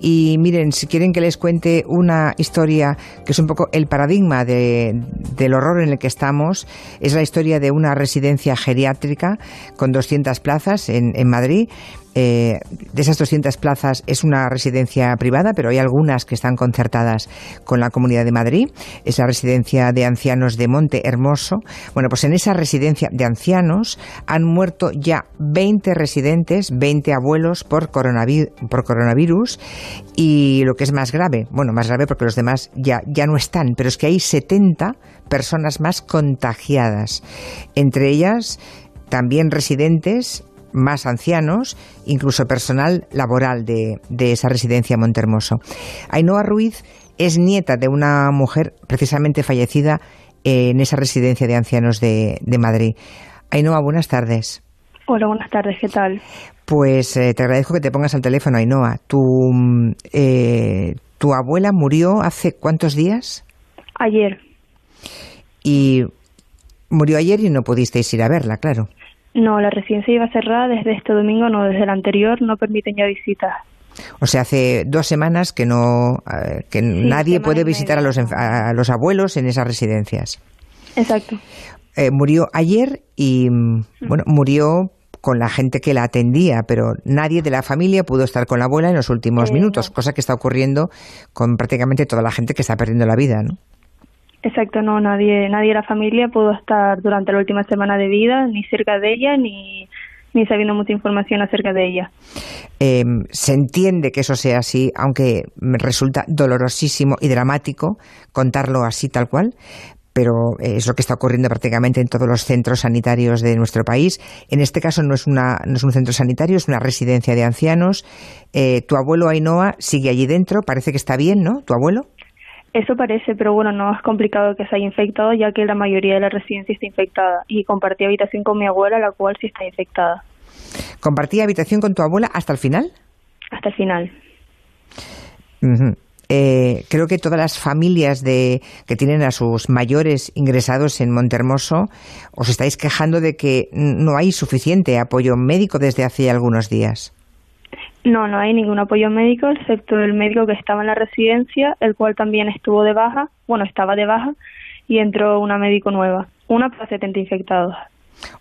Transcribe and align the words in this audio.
Y 0.00 0.36
miren, 0.38 0.72
si 0.72 0.86
quieren 0.86 1.12
que 1.12 1.20
les 1.20 1.36
cuente 1.36 1.84
una 1.86 2.34
historia 2.36 2.96
que 3.24 3.32
es 3.32 3.38
un 3.38 3.46
poco 3.46 3.68
el 3.72 3.86
paradigma 3.86 4.44
de, 4.44 4.92
del 5.36 5.54
horror 5.54 5.82
en 5.82 5.90
el 5.90 5.98
que 5.98 6.06
estamos, 6.06 6.66
es 7.00 7.14
la 7.14 7.22
historia 7.22 7.60
de 7.60 7.70
una 7.70 7.94
residencia 7.94 8.56
geriátrica 8.56 9.38
con 9.76 9.92
200 9.92 10.38
plazas 10.40 10.88
en, 10.88 11.12
en 11.14 11.28
Madrid 11.28 11.68
eh, 12.18 12.60
de 12.94 13.02
esas 13.02 13.18
200 13.18 13.58
plazas 13.58 14.02
es 14.06 14.24
una 14.24 14.48
residencia 14.48 15.14
privada, 15.18 15.52
pero 15.54 15.68
hay 15.68 15.76
algunas 15.76 16.24
que 16.24 16.34
están 16.34 16.56
concertadas 16.56 17.28
con 17.64 17.78
la 17.78 17.90
Comunidad 17.90 18.24
de 18.24 18.32
Madrid. 18.32 18.68
Es 19.04 19.18
la 19.18 19.26
residencia 19.26 19.92
de 19.92 20.06
ancianos 20.06 20.56
de 20.56 20.66
Monte 20.66 21.06
Hermoso. 21.06 21.56
Bueno, 21.92 22.08
pues 22.08 22.24
en 22.24 22.32
esa 22.32 22.54
residencia 22.54 23.10
de 23.12 23.26
ancianos 23.26 23.98
han 24.26 24.44
muerto 24.44 24.92
ya 24.92 25.26
20 25.38 25.92
residentes, 25.92 26.70
20 26.74 27.12
abuelos 27.12 27.64
por 27.64 27.90
por 27.90 28.84
coronavirus 28.84 29.60
y 30.14 30.62
lo 30.64 30.74
que 30.74 30.84
es 30.84 30.92
más 30.92 31.12
grave, 31.12 31.46
bueno, 31.50 31.72
más 31.72 31.88
grave 31.88 32.06
porque 32.06 32.24
los 32.24 32.36
demás 32.36 32.70
ya, 32.74 33.00
ya 33.06 33.26
no 33.26 33.36
están, 33.36 33.74
pero 33.76 33.88
es 33.88 33.96
que 33.96 34.06
hay 34.06 34.20
70 34.20 34.92
personas 35.28 35.80
más 35.80 36.02
contagiadas. 36.02 37.22
Entre 37.74 38.08
ellas 38.08 38.58
también 39.08 39.50
residentes 39.50 40.44
más 40.72 41.06
ancianos, 41.06 41.76
incluso 42.04 42.44
personal 42.44 43.06
laboral 43.10 43.64
de, 43.64 43.98
esa 44.32 44.48
residencia 44.48 44.96
Montermoso. 44.96 45.56
Ainhoa 46.10 46.42
Ruiz 46.42 46.84
es 47.18 47.38
nieta 47.38 47.76
de 47.76 47.88
una 47.88 48.30
mujer 48.30 48.74
precisamente 48.86 49.42
fallecida 49.42 50.00
en 50.44 50.80
esa 50.80 50.96
residencia 50.96 51.46
de 51.46 51.56
ancianos 51.56 52.00
de, 52.00 52.38
Madrid. 52.58 52.94
Ainhoa, 53.50 53.80
buenas 53.80 54.06
tardes. 54.08 54.62
Hola, 55.06 55.26
buenas 55.26 55.50
tardes, 55.50 55.76
¿qué 55.80 55.88
tal? 55.88 56.20
Pues 56.66 57.16
eh, 57.16 57.32
te 57.32 57.44
agradezco 57.44 57.74
que 57.74 57.80
te 57.80 57.92
pongas 57.92 58.14
al 58.14 58.22
teléfono, 58.22 58.58
Ainhoa. 58.58 58.96
Tu, 59.06 59.18
eh, 60.12 60.94
¿Tu 61.18 61.32
abuela 61.32 61.70
murió 61.72 62.20
hace 62.20 62.52
cuántos 62.52 62.94
días? 62.94 63.44
Ayer. 63.98 64.38
Y 65.62 66.02
murió 66.90 67.18
ayer 67.18 67.40
y 67.40 67.50
no 67.50 67.62
pudisteis 67.62 68.12
ir 68.14 68.22
a 68.22 68.28
verla, 68.28 68.56
claro. 68.56 68.88
No, 69.32 69.60
la 69.60 69.70
residencia 69.70 70.14
iba 70.14 70.28
cerrada 70.28 70.68
desde 70.68 70.96
este 70.96 71.12
domingo, 71.12 71.48
no 71.48 71.64
desde 71.64 71.84
el 71.84 71.90
anterior, 71.90 72.42
no 72.42 72.56
permiten 72.56 72.94
ya 72.96 73.06
visitas. 73.06 73.52
O 74.20 74.26
sea, 74.26 74.42
hace 74.42 74.84
dos 74.86 75.06
semanas 75.06 75.52
que 75.52 75.66
no 75.66 76.18
eh, 76.26 76.64
que 76.70 76.82
nadie 76.82 77.40
puede 77.40 77.64
visitar 77.64 77.98
a 77.98 78.02
los, 78.02 78.18
a 78.18 78.72
los 78.74 78.90
abuelos 78.90 79.36
en 79.36 79.46
esas 79.46 79.66
residencias. 79.66 80.42
Exacto. 80.96 81.36
Eh, 81.96 82.10
murió 82.10 82.48
ayer 82.52 83.00
y 83.14 83.48
mm, 83.48 83.84
bueno 84.06 84.24
murió 84.26 84.90
con 85.20 85.38
la 85.38 85.48
gente 85.48 85.80
que 85.80 85.94
la 85.94 86.04
atendía, 86.04 86.62
pero 86.66 86.94
nadie 87.04 87.42
de 87.42 87.50
la 87.50 87.62
familia 87.62 88.04
pudo 88.04 88.24
estar 88.24 88.46
con 88.46 88.58
la 88.58 88.66
abuela 88.66 88.88
en 88.88 88.96
los 88.96 89.10
últimos 89.10 89.50
eh, 89.50 89.54
minutos, 89.54 89.90
cosa 89.90 90.12
que 90.12 90.20
está 90.20 90.34
ocurriendo 90.34 90.90
con 91.32 91.56
prácticamente 91.56 92.06
toda 92.06 92.22
la 92.22 92.30
gente 92.30 92.54
que 92.54 92.62
está 92.62 92.76
perdiendo 92.76 93.06
la 93.06 93.16
vida, 93.16 93.42
¿no? 93.42 93.56
Exacto, 94.42 94.80
no, 94.80 95.00
nadie, 95.00 95.48
nadie 95.48 95.68
de 95.68 95.74
la 95.74 95.82
familia 95.82 96.28
pudo 96.28 96.52
estar 96.52 97.02
durante 97.02 97.32
la 97.32 97.38
última 97.38 97.64
semana 97.64 97.96
de 97.96 98.06
vida, 98.06 98.46
ni 98.46 98.62
cerca 98.64 98.98
de 99.00 99.14
ella, 99.14 99.36
ni, 99.36 99.88
ni 100.34 100.46
sabiendo 100.46 100.74
mucha 100.74 100.92
información 100.92 101.42
acerca 101.42 101.72
de 101.72 101.88
ella. 101.88 102.10
Em, 102.78 103.24
se 103.30 103.54
entiende 103.54 104.12
que 104.12 104.20
eso 104.20 104.36
sea 104.36 104.58
así, 104.58 104.92
aunque 104.94 105.44
resulta 105.56 106.24
dolorosísimo 106.28 107.16
y 107.20 107.28
dramático 107.28 107.98
contarlo 108.32 108.84
así 108.84 109.08
tal 109.08 109.28
cual, 109.28 109.54
pero 110.16 110.56
es 110.60 110.88
lo 110.88 110.94
que 110.94 111.02
está 111.02 111.12
ocurriendo 111.12 111.50
prácticamente 111.50 112.00
en 112.00 112.06
todos 112.06 112.26
los 112.26 112.46
centros 112.46 112.80
sanitarios 112.80 113.42
de 113.42 113.54
nuestro 113.54 113.84
país. 113.84 114.18
En 114.50 114.62
este 114.62 114.80
caso 114.80 115.02
no 115.02 115.12
es, 115.12 115.26
una, 115.26 115.58
no 115.66 115.74
es 115.74 115.84
un 115.84 115.92
centro 115.92 116.14
sanitario, 116.14 116.56
es 116.56 116.68
una 116.68 116.78
residencia 116.78 117.34
de 117.34 117.44
ancianos. 117.44 118.02
Eh, 118.54 118.80
tu 118.88 118.96
abuelo 118.96 119.28
Ainhoa 119.28 119.74
sigue 119.76 120.08
allí 120.08 120.26
dentro, 120.26 120.62
parece 120.62 120.90
que 120.90 120.96
está 120.96 121.18
bien, 121.18 121.42
¿no? 121.42 121.60
¿Tu 121.66 121.74
abuelo? 121.74 122.06
Eso 122.72 122.94
parece, 122.96 123.34
pero 123.36 123.52
bueno, 123.52 123.72
no 123.72 123.94
es 123.94 124.00
complicado 124.00 124.54
que 124.56 124.64
se 124.64 124.76
haya 124.76 124.86
infectado, 124.86 125.34
ya 125.34 125.52
que 125.52 125.66
la 125.66 125.74
mayoría 125.74 126.14
de 126.14 126.20
la 126.20 126.30
residencia 126.30 126.72
está 126.72 126.86
infectada. 126.86 127.42
Y 127.46 127.64
compartí 127.64 128.06
habitación 128.06 128.42
con 128.42 128.58
mi 128.58 128.66
abuela, 128.66 128.98
la 128.98 129.12
cual 129.12 129.36
sí 129.38 129.48
está 129.48 129.66
infectada. 129.66 130.22
¿Compartí 131.00 131.42
habitación 131.42 131.82
con 131.82 131.92
tu 131.92 132.00
abuela 132.00 132.30
hasta 132.32 132.54
el 132.54 132.58
final? 132.58 132.90
Hasta 133.50 133.68
el 133.68 133.74
final. 133.74 134.10
Eh, 136.28 136.84
creo 136.90 137.06
que 137.06 137.18
todas 137.18 137.38
las 137.38 137.58
familias 137.58 138.22
de, 138.22 138.60
que 138.86 138.96
tienen 138.96 139.22
a 139.22 139.30
sus 139.30 139.68
mayores 139.68 140.32
ingresados 140.34 141.00
en 141.00 141.12
Montermoso 141.12 141.88
os 142.34 142.48
estáis 142.48 142.76
quejando 142.76 143.20
de 143.20 143.36
que 143.36 143.68
no 143.72 144.16
hay 144.16 144.32
suficiente 144.32 144.98
apoyo 144.98 145.36
médico 145.36 145.78
desde 145.78 146.04
hace 146.04 146.30
algunos 146.30 146.68
días. 146.68 147.12
No, 148.04 148.28
no 148.28 148.38
hay 148.38 148.54
ningún 148.54 148.78
apoyo 148.78 149.10
médico, 149.10 149.48
excepto 149.48 149.98
el 149.98 150.14
médico 150.14 150.46
que 150.46 150.52
estaba 150.52 150.80
en 150.80 150.86
la 150.86 150.94
residencia, 150.94 151.76
el 151.80 151.96
cual 151.96 152.14
también 152.14 152.48
estuvo 152.48 152.84
de 152.84 152.92
baja, 152.92 153.30
bueno, 153.48 153.64
estaba 153.64 153.96
de 153.96 154.06
baja, 154.06 154.32
y 154.86 154.98
entró 154.98 155.40
una 155.40 155.58
médico 155.58 155.90
nueva, 155.90 156.28
una 156.46 156.70
para 156.70 156.86
70 156.86 157.18
infectados. 157.18 157.74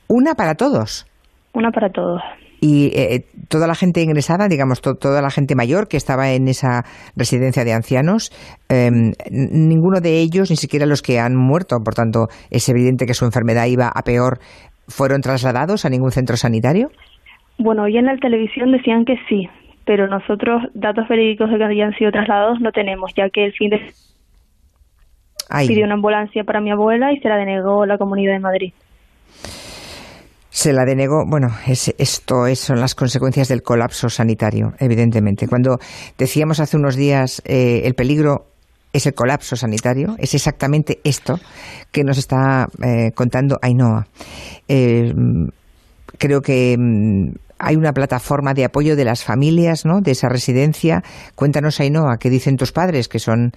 ¿Una 0.08 0.36
para 0.36 0.54
todos? 0.56 1.08
Una 1.54 1.72
para 1.72 1.90
todos. 1.90 2.22
Y 2.68 2.88
eh, 2.96 3.26
toda 3.48 3.68
la 3.68 3.76
gente 3.76 4.02
ingresada, 4.02 4.48
digamos, 4.48 4.82
toda 4.82 5.22
la 5.22 5.30
gente 5.30 5.54
mayor 5.54 5.88
que 5.88 5.98
estaba 5.98 6.32
en 6.32 6.48
esa 6.48 6.82
residencia 7.16 7.64
de 7.64 7.74
ancianos, 7.74 8.32
em, 8.70 9.12
ninguno 9.30 10.02
de 10.02 10.20
ellos, 10.20 10.50
ni 10.50 10.56
siquiera 10.56 10.88
los 10.88 11.04
que 11.04 11.20
han 11.20 11.36
muerto, 11.36 11.78
por 11.86 11.94
tanto, 11.94 12.26
es 12.50 12.68
evidente 12.68 13.06
que 13.06 13.14
su 13.14 13.24
enfermedad 13.24 13.68
iba 13.68 13.92
a 13.94 14.02
peor, 14.02 14.40
fueron 14.88 15.22
trasladados 15.22 15.86
a 15.86 15.90
ningún 15.90 16.10
centro 16.10 16.38
sanitario. 16.38 16.90
Bueno, 17.60 17.84
hoy 17.84 17.98
en 17.98 18.08
la 18.08 18.18
televisión 18.18 18.72
decían 18.72 19.06
que 19.06 19.18
sí, 19.30 19.48
pero 19.86 20.08
nosotros 20.08 20.64
datos 20.74 21.08
verídicos 21.08 21.52
de 21.52 21.60
que 21.60 21.66
hayan 21.66 21.94
sido 21.94 22.10
trasladados 22.10 22.62
no 22.62 22.72
tenemos, 22.72 23.12
ya 23.16 23.30
que 23.30 23.46
el 23.46 23.54
fin 23.54 23.70
de 23.70 23.80
pidió 25.68 25.86
una 25.86 25.94
ambulancia 25.94 26.44
para 26.44 26.62
mi 26.62 26.72
abuela 26.72 27.14
y 27.14 27.20
se 27.20 27.30
la 27.30 27.38
denegó 27.38 27.86
la 27.86 28.00
Comunidad 28.00 28.34
de 28.34 28.40
Madrid. 28.40 28.74
Se 30.66 30.74
la 30.74 30.84
denegó, 30.84 31.26
bueno, 31.28 31.50
es, 31.68 31.94
esto 32.00 32.48
es, 32.48 32.58
son 32.58 32.80
las 32.80 32.96
consecuencias 32.96 33.50
del 33.50 33.62
colapso 33.62 34.10
sanitario, 34.10 34.74
evidentemente. 34.80 35.48
Cuando 35.48 35.78
decíamos 36.18 36.60
hace 36.60 36.76
unos 36.76 36.96
días 36.96 37.40
eh, 37.46 37.84
el 37.84 37.94
peligro 37.94 38.48
es 38.92 39.06
el 39.06 39.14
colapso 39.14 39.56
sanitario, 39.56 40.16
es 40.18 40.34
exactamente 40.34 41.02
esto 41.04 41.40
que 41.92 42.04
nos 42.04 42.18
está 42.18 42.68
eh, 42.84 43.12
contando 43.14 43.60
Ainhoa. 43.62 44.08
Eh, 44.68 45.14
creo 46.18 46.42
que 46.42 46.76
mm, 46.80 47.36
hay 47.60 47.76
una 47.76 47.94
plataforma 47.94 48.56
de 48.56 48.66
apoyo 48.66 48.96
de 48.96 49.06
las 49.06 49.24
familias, 49.24 49.86
¿no? 49.86 50.02
De 50.02 50.10
esa 50.10 50.30
residencia. 50.30 51.04
Cuéntanos, 51.36 51.80
Ainhoa, 51.80 52.18
¿qué 52.18 52.32
dicen 52.32 52.58
tus 52.58 52.72
padres? 52.72 53.08
Que 53.08 53.20
son, 53.20 53.52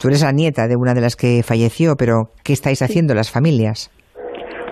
tú 0.00 0.08
eres 0.08 0.22
la 0.22 0.32
nieta 0.32 0.66
de 0.66 0.74
una 0.74 0.94
de 0.94 1.00
las 1.00 1.14
que 1.14 1.44
falleció, 1.44 1.94
pero 1.94 2.32
¿qué 2.42 2.52
estáis 2.52 2.82
haciendo 2.82 3.14
las 3.14 3.30
familias? 3.30 3.92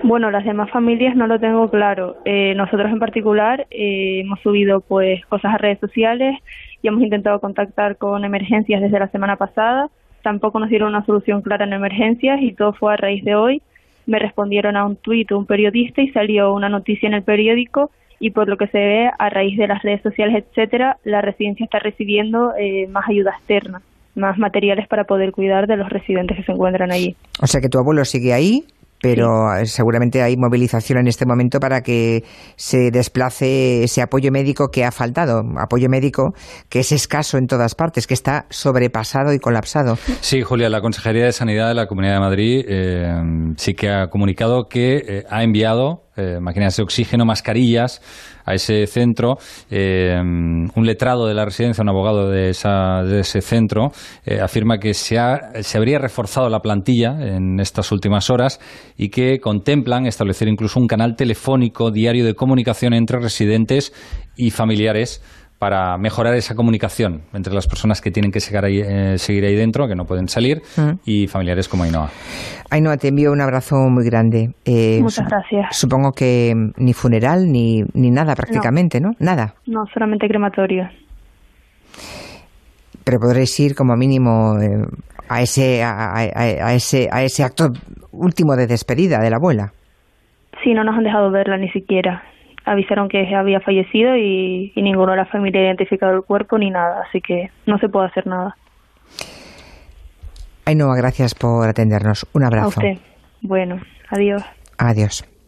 Bueno, 0.03 0.31
las 0.31 0.45
demás 0.45 0.69
familias 0.71 1.15
no 1.15 1.27
lo 1.27 1.39
tengo 1.39 1.69
claro. 1.69 2.17
Eh, 2.25 2.53
nosotros 2.55 2.91
en 2.91 2.99
particular 2.99 3.67
eh, 3.69 4.21
hemos 4.21 4.39
subido 4.41 4.81
pues 4.81 5.25
cosas 5.25 5.53
a 5.53 5.57
redes 5.57 5.79
sociales 5.79 6.39
y 6.81 6.87
hemos 6.87 7.01
intentado 7.01 7.39
contactar 7.39 7.97
con 7.97 8.23
emergencias 8.23 8.81
desde 8.81 8.99
la 8.99 9.09
semana 9.09 9.35
pasada. 9.35 9.89
Tampoco 10.23 10.59
nos 10.59 10.69
dieron 10.69 10.89
una 10.89 11.05
solución 11.05 11.41
clara 11.41 11.65
en 11.65 11.73
emergencias 11.73 12.41
y 12.41 12.53
todo 12.53 12.73
fue 12.73 12.93
a 12.93 12.97
raíz 12.97 13.23
de 13.23 13.35
hoy. 13.35 13.61
Me 14.05 14.19
respondieron 14.19 14.75
a 14.75 14.85
un 14.85 14.95
tuit 14.95 15.31
un 15.31 15.45
periodista 15.45 16.01
y 16.01 16.11
salió 16.11 16.53
una 16.53 16.69
noticia 16.69 17.07
en 17.07 17.13
el 17.13 17.23
periódico 17.23 17.91
y 18.19 18.31
por 18.31 18.47
lo 18.47 18.57
que 18.57 18.67
se 18.67 18.77
ve 18.77 19.09
a 19.17 19.29
raíz 19.29 19.57
de 19.57 19.67
las 19.67 19.81
redes 19.81 20.01
sociales, 20.01 20.43
etcétera, 20.43 20.97
la 21.03 21.21
residencia 21.21 21.63
está 21.63 21.79
recibiendo 21.79 22.53
eh, 22.57 22.87
más 22.87 23.07
ayuda 23.07 23.31
externa, 23.31 23.81
más 24.15 24.37
materiales 24.37 24.87
para 24.87 25.05
poder 25.05 25.31
cuidar 25.31 25.67
de 25.67 25.77
los 25.77 25.89
residentes 25.89 26.37
que 26.37 26.43
se 26.43 26.51
encuentran 26.51 26.91
allí. 26.91 27.15
O 27.41 27.47
sea 27.47 27.61
que 27.61 27.69
tu 27.69 27.79
abuelo 27.79 28.03
sigue 28.03 28.33
ahí, 28.33 28.65
pero 29.01 29.55
eh, 29.55 29.65
seguramente 29.65 30.21
hay 30.21 30.35
movilización 30.37 30.99
en 30.99 31.07
este 31.07 31.25
momento 31.25 31.59
para 31.59 31.81
que 31.81 32.23
se 32.55 32.91
desplace 32.91 33.83
ese 33.83 34.01
apoyo 34.01 34.31
médico 34.31 34.69
que 34.69 34.85
ha 34.85 34.91
faltado, 34.91 35.43
apoyo 35.57 35.89
médico 35.89 36.33
que 36.69 36.79
es 36.79 36.91
escaso 36.91 37.37
en 37.37 37.47
todas 37.47 37.75
partes, 37.75 38.07
que 38.07 38.13
está 38.13 38.45
sobrepasado 38.49 39.33
y 39.33 39.39
colapsado. 39.39 39.97
Sí, 40.21 40.41
Julia, 40.41 40.69
la 40.69 40.81
Consejería 40.81 41.25
de 41.25 41.31
Sanidad 41.31 41.69
de 41.69 41.75
la 41.75 41.87
Comunidad 41.87 42.15
de 42.15 42.19
Madrid 42.19 42.65
eh, 42.67 43.53
sí 43.57 43.73
que 43.73 43.89
ha 43.89 44.07
comunicado 44.09 44.67
que 44.67 45.23
ha 45.29 45.43
enviado 45.43 46.08
eh, 46.19 46.39
máquinas 46.39 46.75
de 46.75 46.83
oxígeno, 46.83 47.25
mascarillas 47.25 48.01
a 48.45 48.53
ese 48.53 48.85
centro. 48.87 49.37
Eh, 49.69 50.15
un 50.19 50.85
letrado 50.85 51.27
de 51.27 51.33
la 51.33 51.45
residencia, 51.45 51.81
un 51.81 51.89
abogado 51.89 52.29
de, 52.29 52.49
ese 52.49 53.41
centro, 53.41 53.91
eh, 54.25 54.39
afirma 54.41 54.77
que 54.77 54.93
se, 54.93 55.17
se 55.61 55.77
habría 55.77 55.99
reforzado 55.99 56.49
la 56.49 56.59
plantilla 56.59 57.15
en 57.19 57.59
estas 57.59 57.91
últimas 57.91 58.29
horas 58.29 58.59
y 58.97 59.09
que 59.09 59.39
contemplan 59.39 60.05
establecer 60.05 60.47
incluso 60.47 60.79
un 60.79 60.87
canal 60.87 61.15
telefónico 61.15 61.91
diario 61.91 62.25
de 62.25 62.33
comunicación 62.33 62.93
entre 62.93 63.19
residentes 63.19 63.93
y 64.35 64.51
familiares 64.51 65.21
para 65.59 65.97
mejorar 65.97 66.35
esa 66.35 66.55
comunicación 66.55 67.23
entre 67.33 67.53
las 67.53 67.67
personas 67.67 67.99
que 68.01 68.11
tienen 68.11 68.31
que 68.31 68.39
seguir 68.39 68.63
ahí, 68.63 68.79
eh, 68.79 69.17
seguir 69.17 69.43
ahí 69.43 69.55
dentro, 69.55 69.87
que 69.89 69.95
no 69.95 70.05
pueden 70.05 70.29
salir, 70.29 70.61
mm. 70.77 71.01
y 71.05 71.27
familiares 71.27 71.67
como 71.67 71.83
Ainhoa. 71.83 72.09
Ainhoa, 72.71 72.95
te 72.95 73.09
envío 73.09 73.31
un 73.31 73.41
abrazo 73.41 73.75
muy 73.89 74.05
grande. 74.05 74.53
Eh, 74.63 74.99
Muchas 75.01 75.27
gracias. 75.27 75.77
Supongo 75.77 76.13
que 76.13 76.55
ni 76.77 76.93
funeral 76.93 77.51
ni, 77.51 77.83
ni 77.93 78.09
nada 78.09 78.35
prácticamente, 78.35 79.01
no. 79.01 79.09
¿no? 79.09 79.15
Nada. 79.19 79.55
No, 79.65 79.85
solamente 79.93 80.27
crematorio. 80.29 80.89
Pero 83.03 83.19
podréis 83.19 83.59
ir 83.59 83.75
como 83.75 83.97
mínimo 83.97 84.57
eh, 84.61 84.85
a, 85.27 85.41
ese, 85.41 85.83
a, 85.83 86.73
ese, 86.73 87.09
a 87.11 87.23
ese 87.23 87.43
acto 87.43 87.71
último 88.11 88.55
de 88.55 88.65
despedida 88.65 89.19
de 89.19 89.29
la 89.29 89.37
abuela. 89.37 89.73
Sí, 90.63 90.73
no 90.73 90.83
nos 90.83 90.95
han 90.95 91.03
dejado 91.03 91.31
verla 91.31 91.57
ni 91.57 91.69
siquiera. 91.69 92.23
Avisaron 92.71 93.09
que 93.09 93.35
había 93.35 93.59
fallecido 93.61 94.15
y, 94.15 94.71
y 94.75 94.81
ninguno 94.81 95.11
de 95.11 95.17
la 95.17 95.25
familia 95.25 95.61
ha 95.61 95.63
identificado 95.65 96.13
el 96.13 96.21
cuerpo 96.21 96.57
ni 96.57 96.69
nada, 96.69 97.03
así 97.07 97.19
que 97.19 97.49
no 97.65 97.79
se 97.79 97.89
puede 97.89 98.07
hacer 98.07 98.27
nada. 98.27 98.55
Ainhoa, 100.65 100.95
gracias 100.95 101.33
por 101.33 101.67
atendernos. 101.67 102.27
Un 102.33 102.43
abrazo. 102.43 102.65
A 102.65 102.67
usted. 102.67 102.97
Bueno, 103.41 103.81
adiós. 104.11 104.43
Adiós. 104.77 105.38